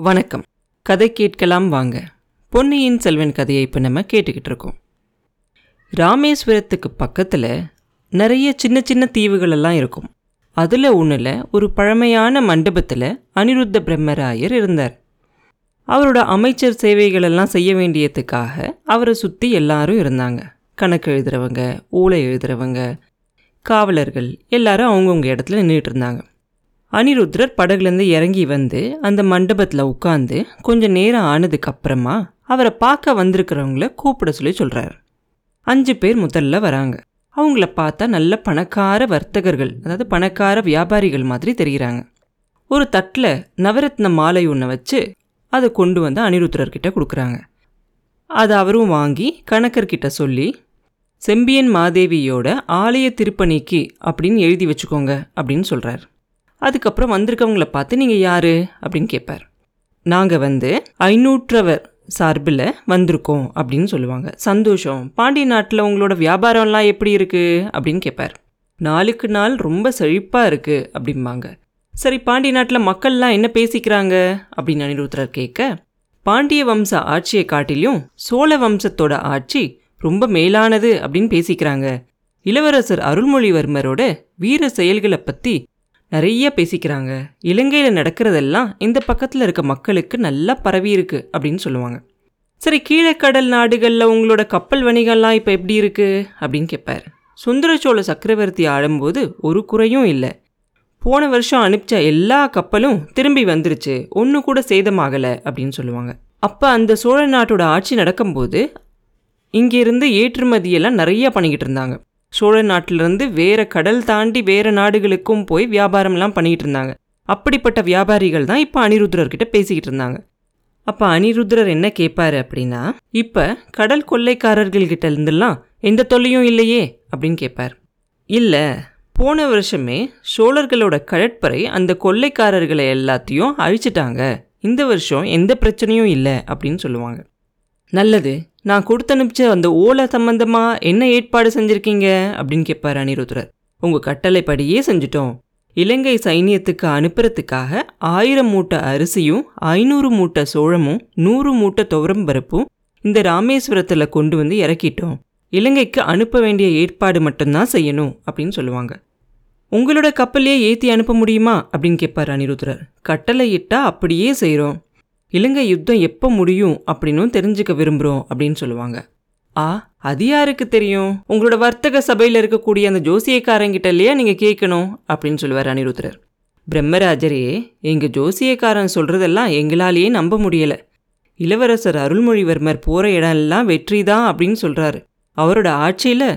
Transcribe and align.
வணக்கம். 0.00 0.42
கதை 0.82 1.12
கேட்கலாம் 1.12 1.68
வாங்க. 1.68 2.02
பொன்னியின் 2.48 2.98
செல்வன் 2.98 3.32
கதையை 3.32 3.62
இப்போ 3.62 3.78
நம்ம 3.78 4.00
கேட்டுக்கிட்டு 4.00 4.46
இருக்கோம். 4.46 4.74
ராமேஸ்வரத்துக்கு 5.96 6.88
பக்கத்தில் 6.96 7.62
நிறைய 8.10 8.54
சின்ன 8.56 8.80
சின்ன 8.84 9.06
தீவுகள் 9.06 9.50
எல்லாம் 9.50 9.72
இருக்கும். 9.72 10.10
அதில் 10.52 10.90
ஒன்றில் 10.90 11.44
ஒரு 11.50 11.72
பழமையான 11.72 12.40
மண்டபத்தில் 12.40 13.20
அனிருத்த 13.34 13.80
பிரம்மராயர் 13.80 14.52
இருந்தார். 14.52 15.00
அவரோட 15.88 16.16
அமைச்சர் 16.16 16.78
சேவைகளெல்லாம் 16.82 17.52
செய்ய 17.54 17.74
வேண்டியதுக்காக 17.74 18.78
அவரை 18.84 19.14
சுற்றி 19.14 19.50
எல்லாரும் 19.50 19.98
இருந்தாங்க. 19.98 20.42
கணக்கு 20.74 21.12
எழுதுறவங்க 21.12 21.80
ஓலை 21.88 22.26
எழுதுறவங்க 22.26 22.98
காவலர்கள் 23.62 24.38
எல்லாரும் 24.48 24.92
அவங்கவுங்க 24.92 25.26
இடத்துல 25.26 25.52
நின்றுட்டு 25.52 25.90
இருந்தாங்க. 25.90 26.20
அனிருத்ரர் 26.92 27.56
படகுலேருந்து 27.56 28.00
இறங்கி 28.00 28.46
வந்து 28.46 28.98
அந்த 29.02 29.22
மண்டபத்தில் 29.22 29.80
உட்காந்து 29.80 30.46
கொஞ்சம் 30.62 30.90
நேரம் 30.90 31.22
ஆனதுக்கப்புறமா 31.22 32.28
அவரை 32.42 32.70
பார்க்க 32.70 33.14
வந்திருக்கிறவங்கள 33.14 33.94
கூப்பிட 33.94 34.32
சொல்லி 34.32 34.52
சொல்கிறார் 34.52 35.02
அஞ்சு 35.62 35.96
பேர் 35.96 36.18
முதல்ல 36.18 36.60
வராங்க. 36.60 37.02
அவங்கள 37.36 37.64
பார்த்தா 37.76 38.06
நல்ல 38.06 38.36
பணக்கார 38.36 39.06
வர்த்தகர்கள் 39.06 39.80
அதாவது 39.84 40.06
பணக்கார 40.06 40.60
வியாபாரிகள் 40.60 41.22
மாதிரி 41.22 41.52
தெரிகிறாங்க 41.52 42.06
ஒரு 42.66 42.88
தட்டில் 42.88 43.46
நவரத்ன 43.56 44.12
மாலை 44.12 44.46
ஒன்றை 44.46 44.68
வச்சு 44.68 45.12
அதை 45.48 45.72
கொண்டு 45.72 46.00
வந்து 46.00 46.20
அனிருத்ரர்கிட்ட 46.20 46.88
கொடுக்குறாங்க. 46.88 47.38
அதை 48.26 48.56
அவரும் 48.56 48.88
வாங்கி 48.88 49.42
கணக்கர்கிட்ட 49.50 50.06
சொல்லி 50.06 50.56
செம்பியன் 51.16 51.74
மாதேவியோட 51.74 52.58
ஆலய 52.68 53.14
திருப்பணிக்கு 53.20 53.88
அப்படின்னு 54.04 54.36
எழுதி 54.36 54.66
வச்சுக்கோங்க 54.66 55.26
அப்படின்னு 55.40 55.60
சொல்கிறார் 55.60 56.08
அதுக்கப்புறம் 56.62 57.12
வந்திருக்கவங்கள 57.12 57.64
பார்த்து 57.64 57.96
நீங்கள் 57.96 58.24
யார்? 58.30 58.52
அப்படின்னு 58.82 59.06
கேட்பார் 59.06 59.44
நாங்கள் 60.06 60.38
வந்து 60.38 60.82
ஐநூற்றவர் 61.04 61.84
சார்பில் 62.06 62.64
வந்திருக்கோம் 62.86 63.46
அப்படின்னு 63.60 63.84
சொல்லுவாங்க. 63.84 64.28
சந்தோஷம். 64.36 65.12
பாண்டிய 65.14 65.46
நாட்டில் 65.46 65.82
உங்களோட 65.82 66.14
வியாபாரம்லாம் 66.24 66.86
எப்படி 66.86 67.16
இருக்குது 67.16 67.68
அப்படின்னு 67.76 67.98
கேட்பார் 67.98 68.34
நாளுக்கு 68.80 69.28
நாள் 69.28 69.54
ரொம்ப 69.54 69.92
செழிப்பாக 69.98 70.48
இருக்குது 70.50 70.86
அப்படிம்பாங்க. 70.98 71.46
சரி 71.94 72.18
பாண்டிய 72.18 72.54
நாட்டில் 72.54 72.86
மக்கள்லாம் 72.86 73.36
என்ன 73.36 73.50
பேசிக்கிறாங்க? 73.54 74.14
அப்படின்னு 74.56 74.86
அனிருத்ரர் 74.86 75.30
கேட்க 75.30 75.86
பாண்டிய 76.26 76.66
வம்ச 76.66 76.94
ஆட்சியை 76.94 77.44
காட்டிலும் 77.44 78.00
சோழ 78.14 78.58
வம்சத்தோட 78.58 79.12
ஆட்சி 79.12 79.80
ரொம்ப 79.98 80.26
மேலானது 80.26 80.90
அப்படின்னு 81.04 81.30
பேசிக்கிறாங்க. 81.36 81.86
இளவரசர் 82.46 82.98
அருள்மொழிவர்மரோட 82.98 84.02
வீர 84.36 84.68
செயல்களை 84.68 85.18
பற்றி 85.18 85.54
நிறைய 86.12 86.52
பேசிக்கிறாங்க. 86.56 87.12
இலங்கையில் 87.50 87.96
நடக்கிறதெல்லாம் 87.96 88.68
இந்த 88.78 88.98
பக்கத்தில் 89.00 89.40
இருக்க 89.40 89.62
மக்களுக்கு 89.62 90.18
நல்லா 90.18 90.54
பரவி 90.54 90.90
இருக்கு 90.90 91.18
அப்படின்னு 91.32 91.60
சொல்லுவாங்க. 91.64 91.98
சரி 92.56 92.78
கீழக்கடல் 92.88 93.48
நாடுகளில் 93.54 94.10
உங்களோட 94.12 94.46
கப்பல் 94.46 94.84
வணிகம்லாம் 94.84 95.36
இப்போ 95.38 95.50
எப்படி 95.56 95.74
இருக்குது 95.80 96.24
அப்படின்னு 96.40 96.70
கேட்பார் 96.72 97.04
சுந்தரச்சோழ 97.44 97.98
சக்கரவர்த்தி 98.10 98.64
ஆளும்போது 98.68 99.20
ஒரு 99.48 99.60
குறையும் 99.64 100.04
இல்லை. 100.04 100.30
போன 101.02 101.28
வருஷம் 101.28 101.64
அனுப்பிச்ச 101.66 101.94
எல்லா 102.12 102.40
கப்பலும் 102.46 102.98
திரும்பி 103.16 103.44
வந்துருச்சு. 103.44 103.94
ஒன்று 104.20 104.38
கூட 104.42 104.58
சேதமாகலை 104.70 105.32
அப்படின்னு 105.46 105.76
சொல்லுவாங்க. 105.78 106.12
அப்போ 106.46 106.66
அந்த 106.68 106.92
சோழ 106.94 107.20
நாட்டோட 107.26 107.62
ஆட்சி 107.74 107.94
நடக்கும்போது 107.94 108.60
இங்கேருந்து 109.54 110.06
ஏற்றுமதியெல்லாம் 110.20 110.98
நிறைய 111.00 111.30
பண்ணிக்கிட்டு 111.30 111.66
இருந்தாங்க. 111.66 111.94
சோழ 112.30 112.62
நாட்டிலிருந்து 112.62 113.30
வேற 113.30 113.66
கடல் 113.66 114.04
தாண்டி 114.04 114.42
வேற 114.42 114.70
நாடுகளுக்கும் 114.70 115.44
போய் 115.44 115.66
வியாபாரம்லாம் 115.66 116.34
பண்ணிகிட்டு 116.34 116.64
இருந்தாங்க 116.66 116.94
அப்படிப்பட்ட 117.22 117.82
வியாபாரிகள் 117.82 118.44
தான் 118.44 118.58
இப்போ 118.58 118.88
அனிருத்ரர்கிட்ட 118.88 119.44
பேசிக்கிட்டு 119.44 119.90
இருந்தாங்க 119.90 120.18
அப்போ 120.82 121.18
அனிருத்ரர் 121.18 121.66
என்ன 121.66 121.92
கேட்பாரு 121.98 122.44
அப்படின்னா 122.44 122.92
இப்போ 123.10 123.56
கடல் 123.70 124.04
கொள்ளைக்காரர்கள்கிட்ட 124.10 125.06
இருந்தெல்லாம் 125.10 125.56
எந்த 125.80 126.02
தொல்லையும் 126.02 126.42
இல்லையே 126.42 127.00
அப்படின்னு 127.16 127.34
கேட்பார் 127.34 127.74
இல்லை 128.26 128.74
போன 129.12 129.46
வருஷமே 129.48 130.10
சோழர்களோட 130.36 131.04
கடற்படை 131.04 131.66
அந்த 131.66 131.96
கொள்ளைக்காரர்களை 132.04 132.84
எல்லாத்தையும் 132.96 133.54
அழிச்சிட்டாங்க. 133.58 134.40
இந்த 134.58 134.84
வருஷம் 134.84 135.22
எந்த 135.22 135.56
பிரச்சனையும் 135.60 136.04
இல்லை 136.04 136.32
அப்படின்னு 136.32 136.76
சொல்லுவாங்க. 136.76 137.26
நல்லது 137.90 138.47
நான் 138.62 138.82
கொடுத்து 138.82 139.14
அனுப்பிச்ச 139.14 139.42
அந்த 139.42 139.72
ஓலை 139.72 140.04
சம்மந்தமாக 140.04 140.80
என்ன 140.80 141.08
ஏற்பாடு 141.08 141.50
செஞ்சுருக்கீங்க? 141.50 142.06
அப்படின்னு 142.40 142.62
கேட்பார் 142.62 142.96
அனிருத்ரர் 142.96 143.48
உங்கள் 143.80 144.00
கட்டளைப்படியே 144.00 144.82
செஞ்சுட்டோம். 144.86 145.38
இலங்கை 145.74 146.18
சைனியத்துக்கு 146.24 146.82
அனுப்புறதுக்காக 146.82 147.82
ஆயிரம் 147.98 148.46
மூட்டை 148.46 148.78
அரிசியும் 148.78 149.44
ஐநூறு 149.54 150.10
மூட்டை 150.10 150.44
சோழமும் 150.44 151.08
நூறு 151.14 151.52
மூட்டை 151.52 151.86
துவரம் 151.90 152.26
பருப்பும் 152.26 152.68
இந்த 153.00 153.22
ராமேஸ்வரத்தில் 153.22 154.08
கொண்டு 154.08 154.36
வந்து 154.36 154.56
இறக்கிட்டோம். 154.56 155.16
இலங்கைக்கு 155.50 156.00
அனுப்ப 156.00 156.40
வேண்டிய 156.40 156.68
ஏற்பாடு 156.68 157.20
மட்டும்தான் 157.20 157.68
செய்யணும் 157.72 158.18
அப்படின்னு 158.30 158.50
சொல்லுவாங்க. 158.50 159.00
உங்களோட 159.72 160.08
கப்பல்லையே 160.20 160.58
ஏற்றி 160.58 160.90
அனுப்ப 160.90 161.14
முடியுமா? 161.14 161.68
அப்படின்னு 161.76 161.96
கேட்பார் 161.96 162.28
அனிருத்ரர் 162.28 162.78
கட்டளை 163.02 163.66
அப்படியே 163.68 164.32
செய்கிறோம் 164.32 164.82
இலங்கை 165.32 165.68
யுத்தம் 165.68 166.00
எப்போ 166.00 166.26
முடியும் 166.30 166.76
அப்படின்னும் 166.90 167.32
தெரிஞ்சுக்க 167.36 167.72
விரும்புகிறோம் 167.76 168.22
அப்படின்னு 168.28 168.52
சொல்லுவாங்க. 168.52 168.98
ஆ 169.56 169.66
அது 169.96 170.26
யாருக்கு 170.26 170.68
தெரியும்? 170.68 171.12
உங்களோட 171.28 171.58
வர்த்தக 171.58 172.00
சபையில் 172.00 172.38
இருக்கக்கூடிய 172.40 172.84
அந்த 172.90 173.00
ஜோசியக்காரங்கிட்ட 173.10 173.86
இல்லையா 173.86 174.14
நீங்கள் 174.14 174.40
கேட்கணும் 174.44 174.88
அப்படின்னு 175.08 175.34
சொல்லுவார் 175.34 175.66
அனிருத்ரர் 175.66 176.16
பிரம்மராஜரே 176.68 177.42
எங்கள் 177.80 178.12
ஜோசியக்காரன் 178.16 178.94
சொல்கிறதெல்லாம் 178.94 179.52
எங்களாலேயே 179.60 180.08
நம்ப 180.08 180.38
முடியலை. 180.38 180.78
இளவரசர் 181.40 181.96
அருள்மொழிவர்மர் 181.96 182.80
போகிற 182.86 183.08
இடம்லாம் 183.18 183.64
வெற்றி 183.64 184.02
தான் 184.02 184.24
அப்படின்னு 184.30 184.58
சொல்கிறாரு 184.62 185.00
அவரோட 185.36 185.68
ஆட்சியில் 185.86 186.30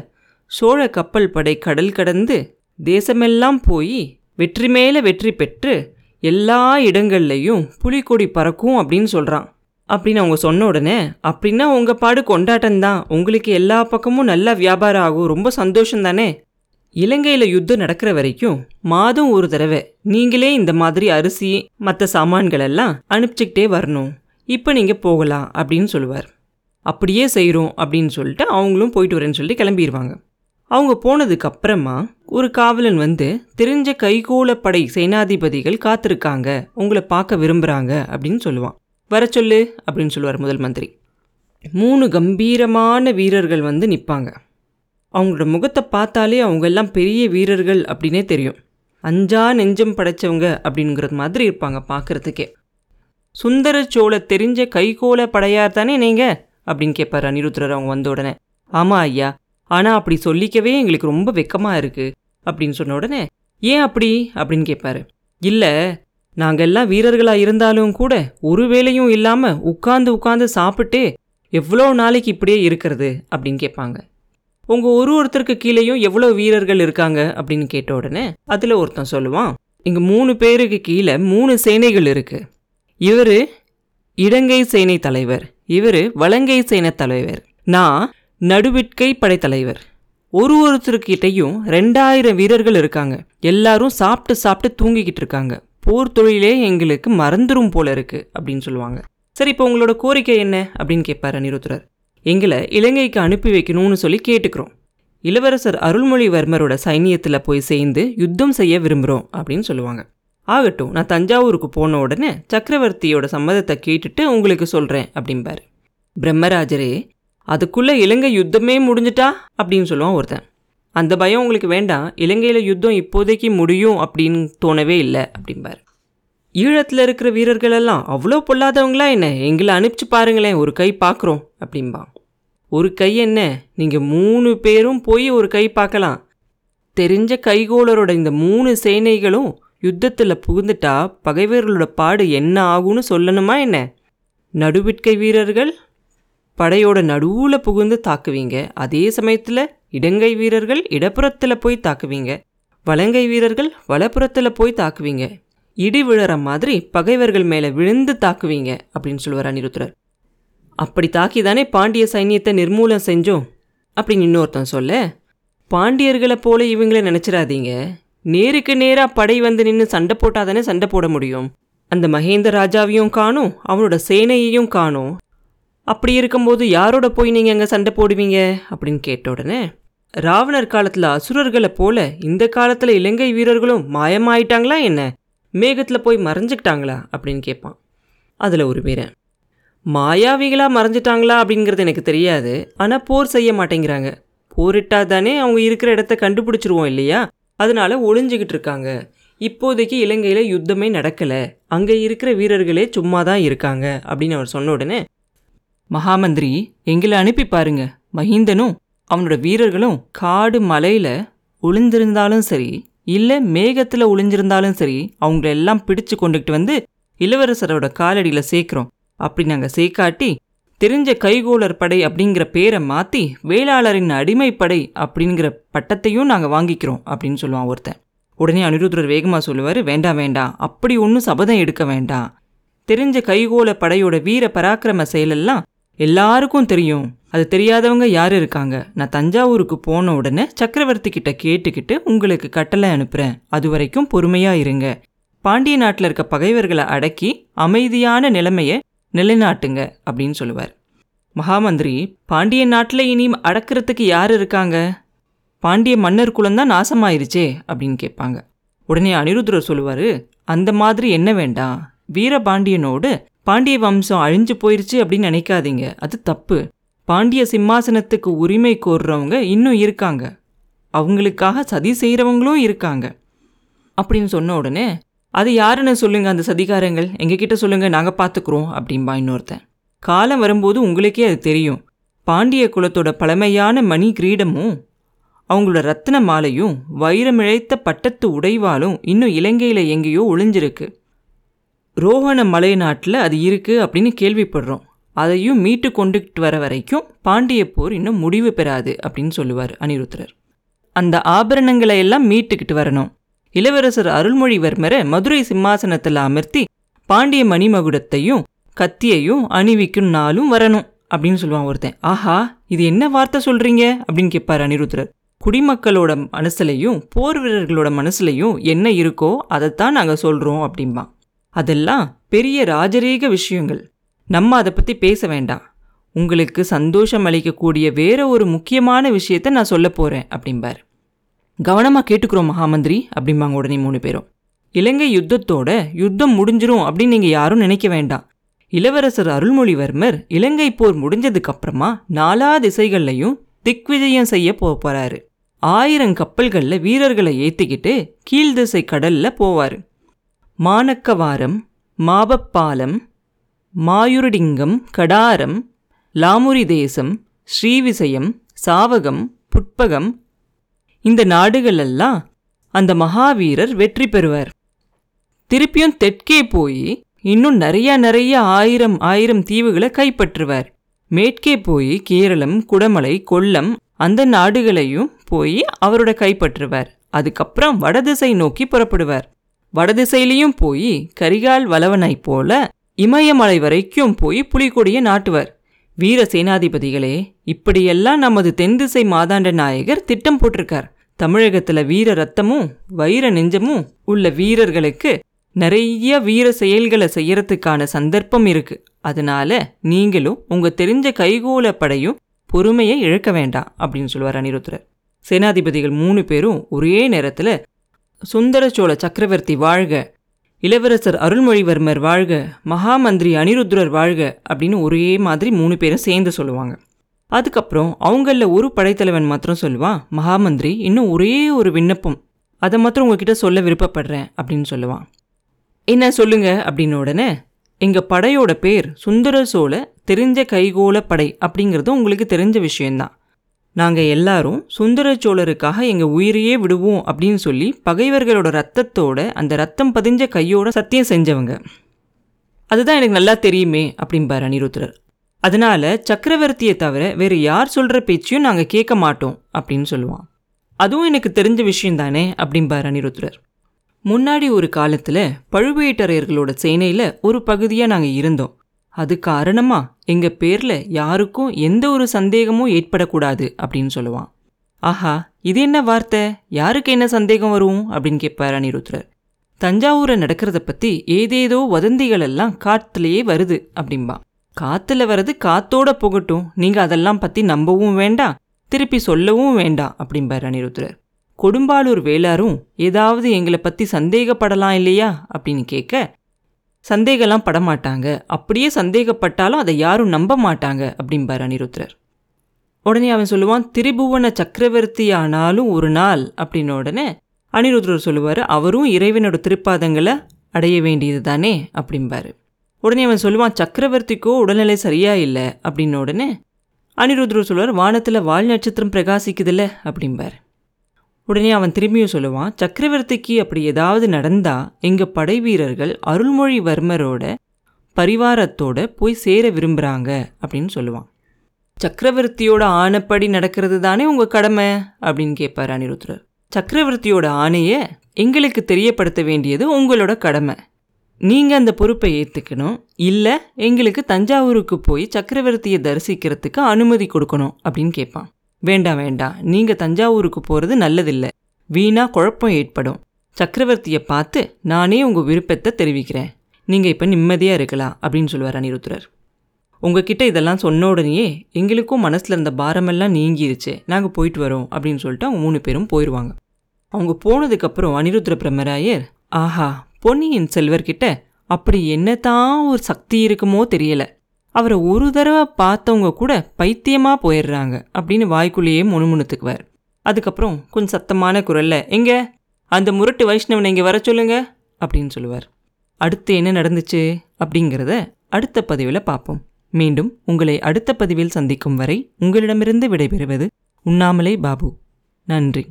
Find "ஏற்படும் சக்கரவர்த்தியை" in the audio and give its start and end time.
542.59-544.01